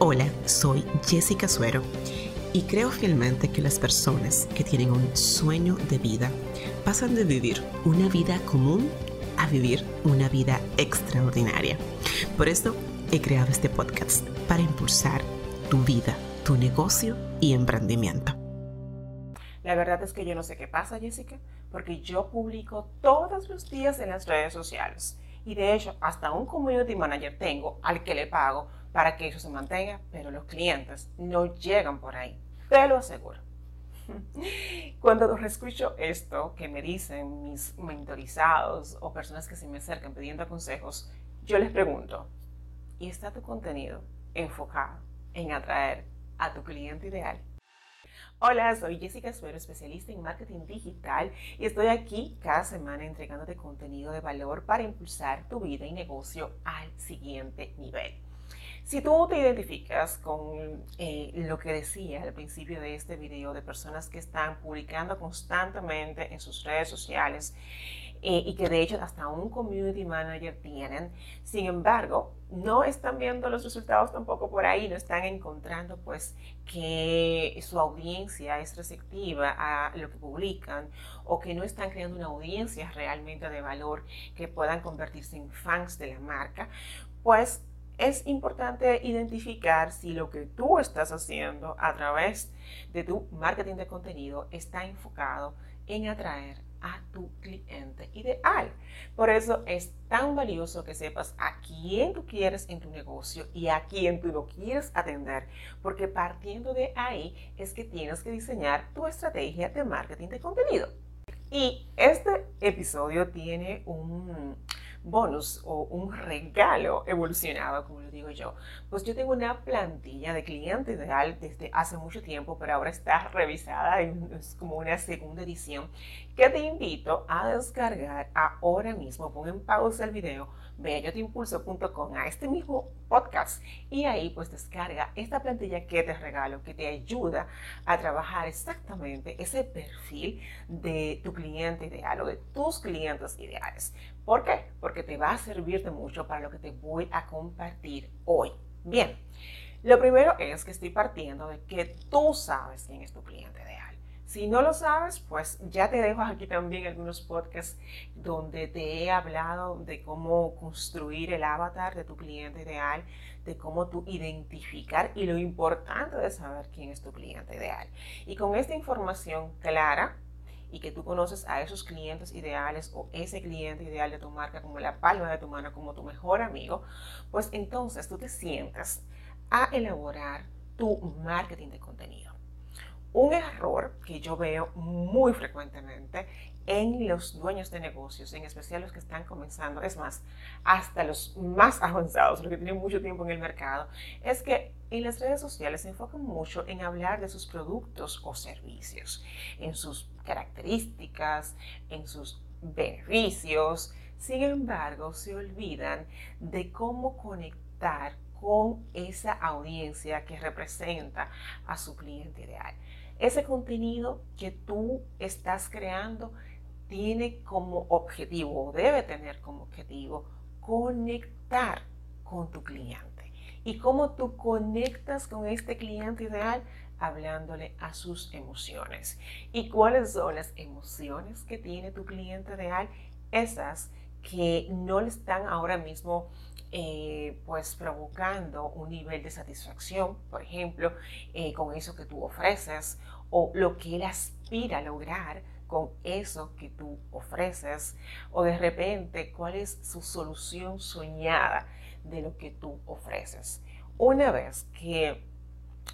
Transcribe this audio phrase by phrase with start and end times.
[0.00, 1.82] Hola, soy Jessica Suero
[2.52, 6.30] y creo fielmente que las personas que tienen un sueño de vida
[6.84, 8.88] pasan de vivir una vida común
[9.38, 11.76] a vivir una vida extraordinaria.
[12.36, 12.76] Por eso
[13.10, 15.20] he creado este podcast para impulsar
[15.68, 18.36] tu vida, tu negocio y emprendimiento.
[19.64, 21.40] La verdad es que yo no sé qué pasa, Jessica,
[21.72, 25.18] porque yo publico todos los días en las redes sociales.
[25.44, 29.38] Y de hecho, hasta un community manager tengo al que le pago para que eso
[29.38, 32.40] se mantenga, pero los clientes no llegan por ahí.
[32.68, 33.40] Te lo aseguro.
[35.00, 40.48] Cuando escucho esto que me dicen mis mentorizados o personas que se me acercan pidiendo
[40.48, 41.10] consejos,
[41.44, 42.28] yo les pregunto,
[42.98, 44.02] ¿y está tu contenido
[44.34, 44.98] enfocado
[45.34, 46.04] en atraer
[46.38, 47.38] a tu cliente ideal?
[48.40, 54.12] Hola, soy Jessica Suero, especialista en marketing digital y estoy aquí cada semana entregándote contenido
[54.12, 58.14] de valor para impulsar tu vida y negocio al siguiente nivel.
[58.88, 63.60] Si tú te identificas con eh, lo que decía al principio de este video de
[63.60, 67.54] personas que están publicando constantemente en sus redes sociales
[68.22, 71.12] eh, y que de hecho hasta un community manager tienen.
[71.44, 77.60] Sin embargo, no están viendo los resultados tampoco por ahí, no están encontrando pues que
[77.60, 80.88] su audiencia es receptiva a lo que publican
[81.26, 85.98] o que no están creando una audiencia realmente de valor que puedan convertirse en fans
[85.98, 86.70] de la marca,
[87.22, 87.60] pues
[87.98, 92.50] es importante identificar si lo que tú estás haciendo a través
[92.92, 95.54] de tu marketing de contenido está enfocado
[95.88, 98.70] en atraer a tu cliente ideal.
[99.16, 103.66] Por eso es tan valioso que sepas a quién tú quieres en tu negocio y
[103.66, 105.48] a quién tú no quieres atender,
[105.82, 110.88] porque partiendo de ahí es que tienes que diseñar tu estrategia de marketing de contenido.
[111.50, 114.56] Y este episodio tiene un
[115.10, 118.54] bonus o un regalo evolucionado, como lo digo yo.
[118.90, 123.28] Pues yo tengo una plantilla de cliente ideal desde hace mucho tiempo, pero ahora está
[123.28, 125.90] revisada, es como una segunda edición,
[126.36, 129.32] que te invito a descargar ahora mismo.
[129.32, 130.48] Pon en pausa el video,
[130.78, 136.14] ve a yotimpulso.com a este mismo podcast y ahí pues descarga esta plantilla que te
[136.14, 137.48] regalo, que te ayuda
[137.84, 143.92] a trabajar exactamente ese perfil de tu cliente ideal o de tus clientes ideales.
[144.28, 144.66] ¿Por qué?
[144.78, 148.52] Porque te va a servir de mucho para lo que te voy a compartir hoy.
[148.84, 149.18] Bien,
[149.82, 153.96] lo primero es que estoy partiendo de que tú sabes quién es tu cliente ideal.
[154.26, 157.80] Si no lo sabes, pues ya te dejo aquí también algunos podcasts
[158.16, 163.02] donde te he hablado de cómo construir el avatar de tu cliente ideal,
[163.46, 167.88] de cómo tú identificar y lo importante de saber quién es tu cliente ideal.
[168.26, 170.18] Y con esta información clara,
[170.70, 174.62] y que tú conoces a esos clientes ideales o ese cliente ideal de tu marca
[174.62, 176.82] como la palma de tu mano, como tu mejor amigo,
[177.30, 179.02] pues entonces tú te sientas
[179.50, 180.44] a elaborar
[180.76, 182.32] tu marketing de contenido.
[183.12, 186.26] Un error que yo veo muy frecuentemente
[186.68, 190.22] en los dueños de negocios, en especial los que están comenzando, es más,
[190.64, 193.88] hasta los más avanzados, los que tienen mucho tiempo en el mercado,
[194.22, 198.34] es que en las redes sociales se enfocan mucho en hablar de sus productos o
[198.34, 199.24] servicios,
[199.58, 201.56] en sus características,
[201.88, 203.94] en sus beneficios.
[204.18, 206.06] Sin embargo, se olvidan
[206.38, 211.30] de cómo conectar con esa audiencia que representa
[211.66, 212.74] a su cliente ideal.
[213.18, 216.32] Ese contenido que tú estás creando
[216.88, 220.24] tiene como objetivo o debe tener como objetivo
[220.60, 221.82] conectar
[222.24, 223.32] con tu cliente.
[223.64, 226.62] ¿Y cómo tú conectas con este cliente ideal?
[226.98, 229.18] Hablándole a sus emociones.
[229.52, 232.88] ¿Y cuáles son las emociones que tiene tu cliente ideal?
[233.30, 233.90] Esas
[234.22, 236.28] que no le están ahora mismo
[236.70, 240.92] eh, pues provocando un nivel de satisfacción, por ejemplo,
[241.32, 242.98] eh, con eso que tú ofreces
[243.30, 247.96] o lo que él aspira a lograr con eso que tú ofreces
[248.32, 251.68] o de repente cuál es su solución soñada
[252.02, 253.62] de lo que tú ofreces.
[253.98, 255.22] Una vez que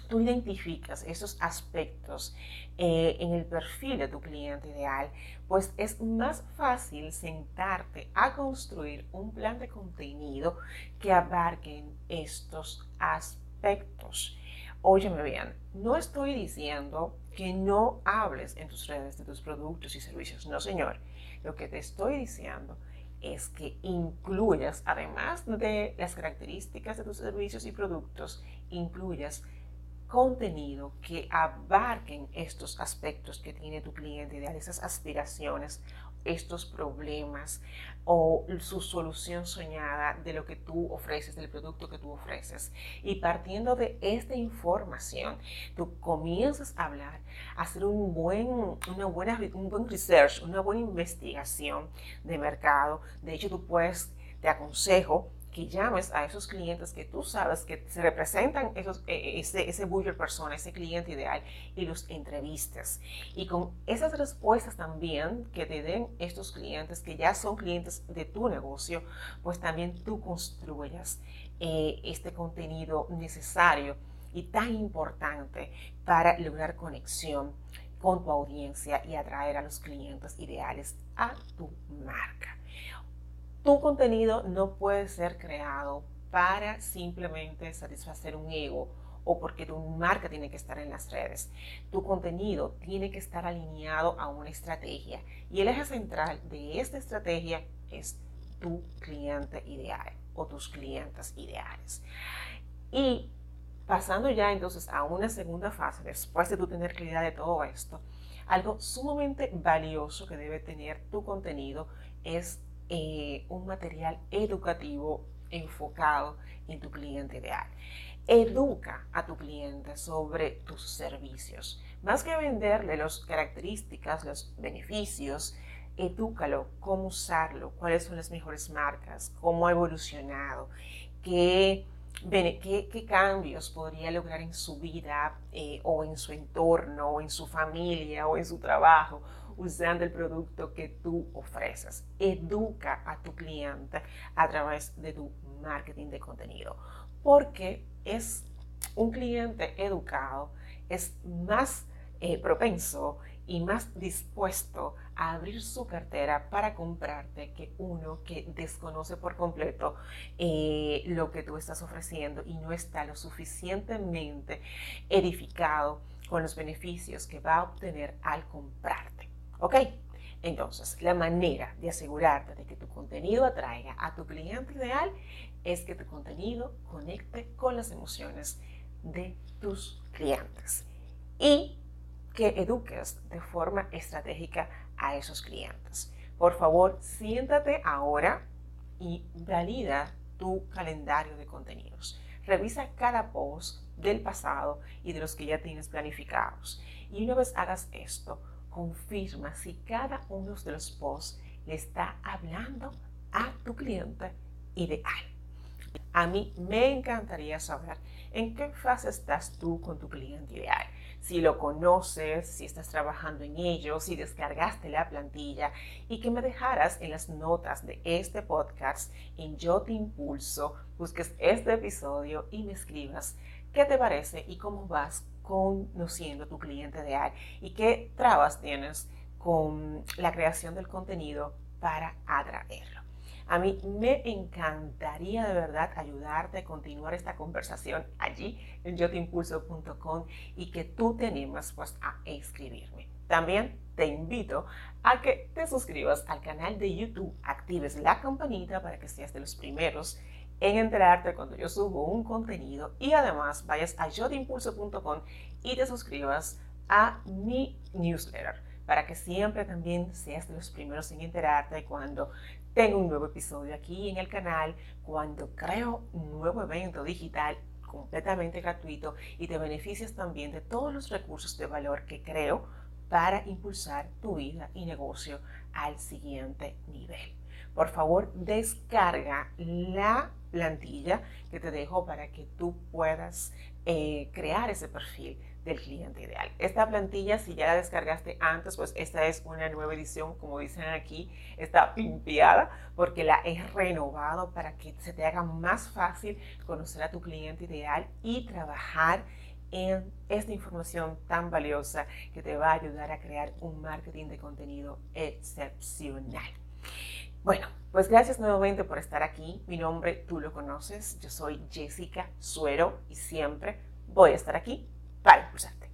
[0.07, 2.35] tú identificas esos aspectos
[2.77, 5.09] eh, en el perfil de tu cliente ideal,
[5.47, 10.57] pues es más fácil sentarte a construir un plan de contenido
[10.99, 14.37] que abarquen estos aspectos.
[14.87, 19.99] Óyeme bien, no estoy diciendo que no hables en tus redes de tus productos y
[19.99, 20.99] servicios, no señor.
[21.43, 22.77] Lo que te estoy diciendo
[23.19, 29.41] es que incluyas, además de las características de tus servicios y productos, incluyas
[30.07, 35.81] contenido que abarquen estos aspectos que tiene tu cliente ideal, esas aspiraciones
[36.25, 37.61] estos problemas
[38.03, 42.71] o su solución soñada de lo que tú ofreces, del producto que tú ofreces.
[43.03, 45.37] Y partiendo de esta información,
[45.75, 47.19] tú comienzas a hablar,
[47.55, 51.87] a hacer un buen, una buena, un buen research, una buena investigación
[52.23, 53.01] de mercado.
[53.23, 57.81] De hecho, tú puedes, te aconsejo que llames a esos clientes que tú sabes que
[57.87, 61.41] se representan esos, e, e, ese, ese buyer persona, ese cliente ideal,
[61.77, 62.99] y los entrevistes.
[63.35, 68.25] Y con esas respuestas también que te den estos clientes, que ya son clientes de
[68.25, 69.01] tu negocio,
[69.43, 71.21] pues también tú construyas
[71.61, 73.95] eh, este contenido necesario
[74.33, 75.71] y tan importante
[76.03, 77.53] para lograr conexión
[78.01, 81.69] con tu audiencia y atraer a los clientes ideales a tu
[82.03, 82.57] marca.
[83.65, 88.89] Tu contenido no puede ser creado para simplemente satisfacer un ego
[89.23, 91.49] o porque tu marca tiene que estar en las redes.
[91.91, 95.19] Tu contenido tiene que estar alineado a una estrategia
[95.49, 98.19] y el eje central de esta estrategia es
[98.59, 102.03] tu cliente ideal o tus clientes ideales.
[102.91, 103.31] Y
[103.87, 107.99] pasando ya entonces a una segunda fase, después de tu tener claridad de todo esto,
[108.45, 111.87] algo sumamente valioso que debe tener tu contenido
[112.23, 112.59] es
[112.89, 116.37] eh, un material educativo enfocado
[116.67, 117.67] en tu cliente ideal.
[118.27, 121.81] Educa a tu cliente sobre tus servicios.
[122.03, 125.55] Más que venderle las características, los beneficios,
[125.97, 130.69] edúcalo, cómo usarlo, cuáles son las mejores marcas, cómo ha evolucionado,
[131.23, 131.85] qué,
[133.07, 138.27] cambios podría lograr en su vida eh, o en su entorno o en su familia
[138.27, 139.21] o en su trabajo
[139.57, 142.05] usando el producto que tú ofreces.
[142.19, 144.01] Educa a tu cliente
[144.35, 145.31] a través de tu
[145.61, 146.77] marketing de contenido,
[147.23, 148.43] porque es
[148.95, 150.51] un cliente educado,
[150.89, 151.85] es más
[152.19, 159.17] eh, propenso y más dispuesto a abrir su cartera para comprarte que uno que desconoce
[159.17, 159.95] por completo
[160.37, 164.61] eh, lo que tú estás ofreciendo y no está lo suficientemente
[165.09, 169.14] edificado con los beneficios que va a obtener al comprarte.
[169.59, 169.75] ¿Ok?
[170.43, 175.11] Entonces, la manera de asegurarte de que tu contenido atraiga a tu cliente ideal
[175.63, 178.61] es que tu contenido conecte con las emociones
[179.01, 180.85] de tus clientes
[181.39, 181.79] y
[182.33, 186.13] que eduques de forma estratégica a esos clientes.
[186.37, 188.45] Por favor, siéntate ahora
[188.99, 192.21] y valida tu calendario de contenidos.
[192.45, 196.83] Revisa cada post del pasado y de los que ya tienes planificados.
[197.11, 198.41] Y una vez hagas esto,
[198.75, 202.91] confirma si cada uno de los posts le está hablando
[203.31, 204.33] a tu cliente
[204.75, 205.23] ideal.
[206.11, 207.95] A mí me encantaría saber
[208.33, 210.85] en qué fase estás tú con tu cliente ideal.
[211.21, 215.71] Si lo conoces, si estás trabajando en ello, si descargaste la plantilla
[216.09, 221.33] y que me dejaras en las notas de este podcast en Yo Te Impulso, busques
[221.39, 223.37] este episodio y me escribas
[223.71, 227.31] qué te parece y cómo vas conociendo tu cliente ideal
[227.61, 233.01] y qué trabas tienes con la creación del contenido para atraerlo.
[233.47, 240.25] A mí me encantaría de verdad ayudarte a continuar esta conversación allí en yoteimpulso.com
[240.55, 243.07] y que tú te animas pues a escribirme.
[243.27, 244.65] También te invito
[245.03, 249.39] a que te suscribas al canal de YouTube, actives la campanita para que seas de
[249.39, 250.19] los primeros
[250.59, 255.21] en enterarte cuando yo subo un contenido y además vayas a yotimpulso.com
[255.61, 261.21] y te suscribas a mi newsletter para que siempre también seas de los primeros en
[261.21, 262.31] enterarte cuando
[262.73, 268.61] tengo un nuevo episodio aquí en el canal, cuando creo un nuevo evento digital completamente
[268.61, 272.67] gratuito y te beneficias también de todos los recursos de valor que creo
[273.09, 275.39] para impulsar tu vida y negocio
[275.73, 277.33] al siguiente nivel.
[277.73, 281.21] Por favor, descarga la plantilla
[281.51, 283.51] que te dejo para que tú puedas
[283.85, 286.49] eh, crear ese perfil del cliente ideal.
[286.59, 290.85] Esta plantilla, si ya la descargaste antes, pues esta es una nueva edición, como dicen
[290.85, 297.03] aquí, está limpiada porque la he renovado para que se te haga más fácil conocer
[297.03, 299.25] a tu cliente ideal y trabajar
[299.71, 304.37] en esta información tan valiosa que te va a ayudar a crear un marketing de
[304.37, 306.64] contenido excepcional.
[307.45, 309.63] Bueno, pues gracias nuevamente por estar aquí.
[309.67, 311.19] Mi nombre tú lo conoces.
[311.19, 314.89] Yo soy Jessica Suero y siempre voy a estar aquí
[315.21, 315.84] para impulsarte.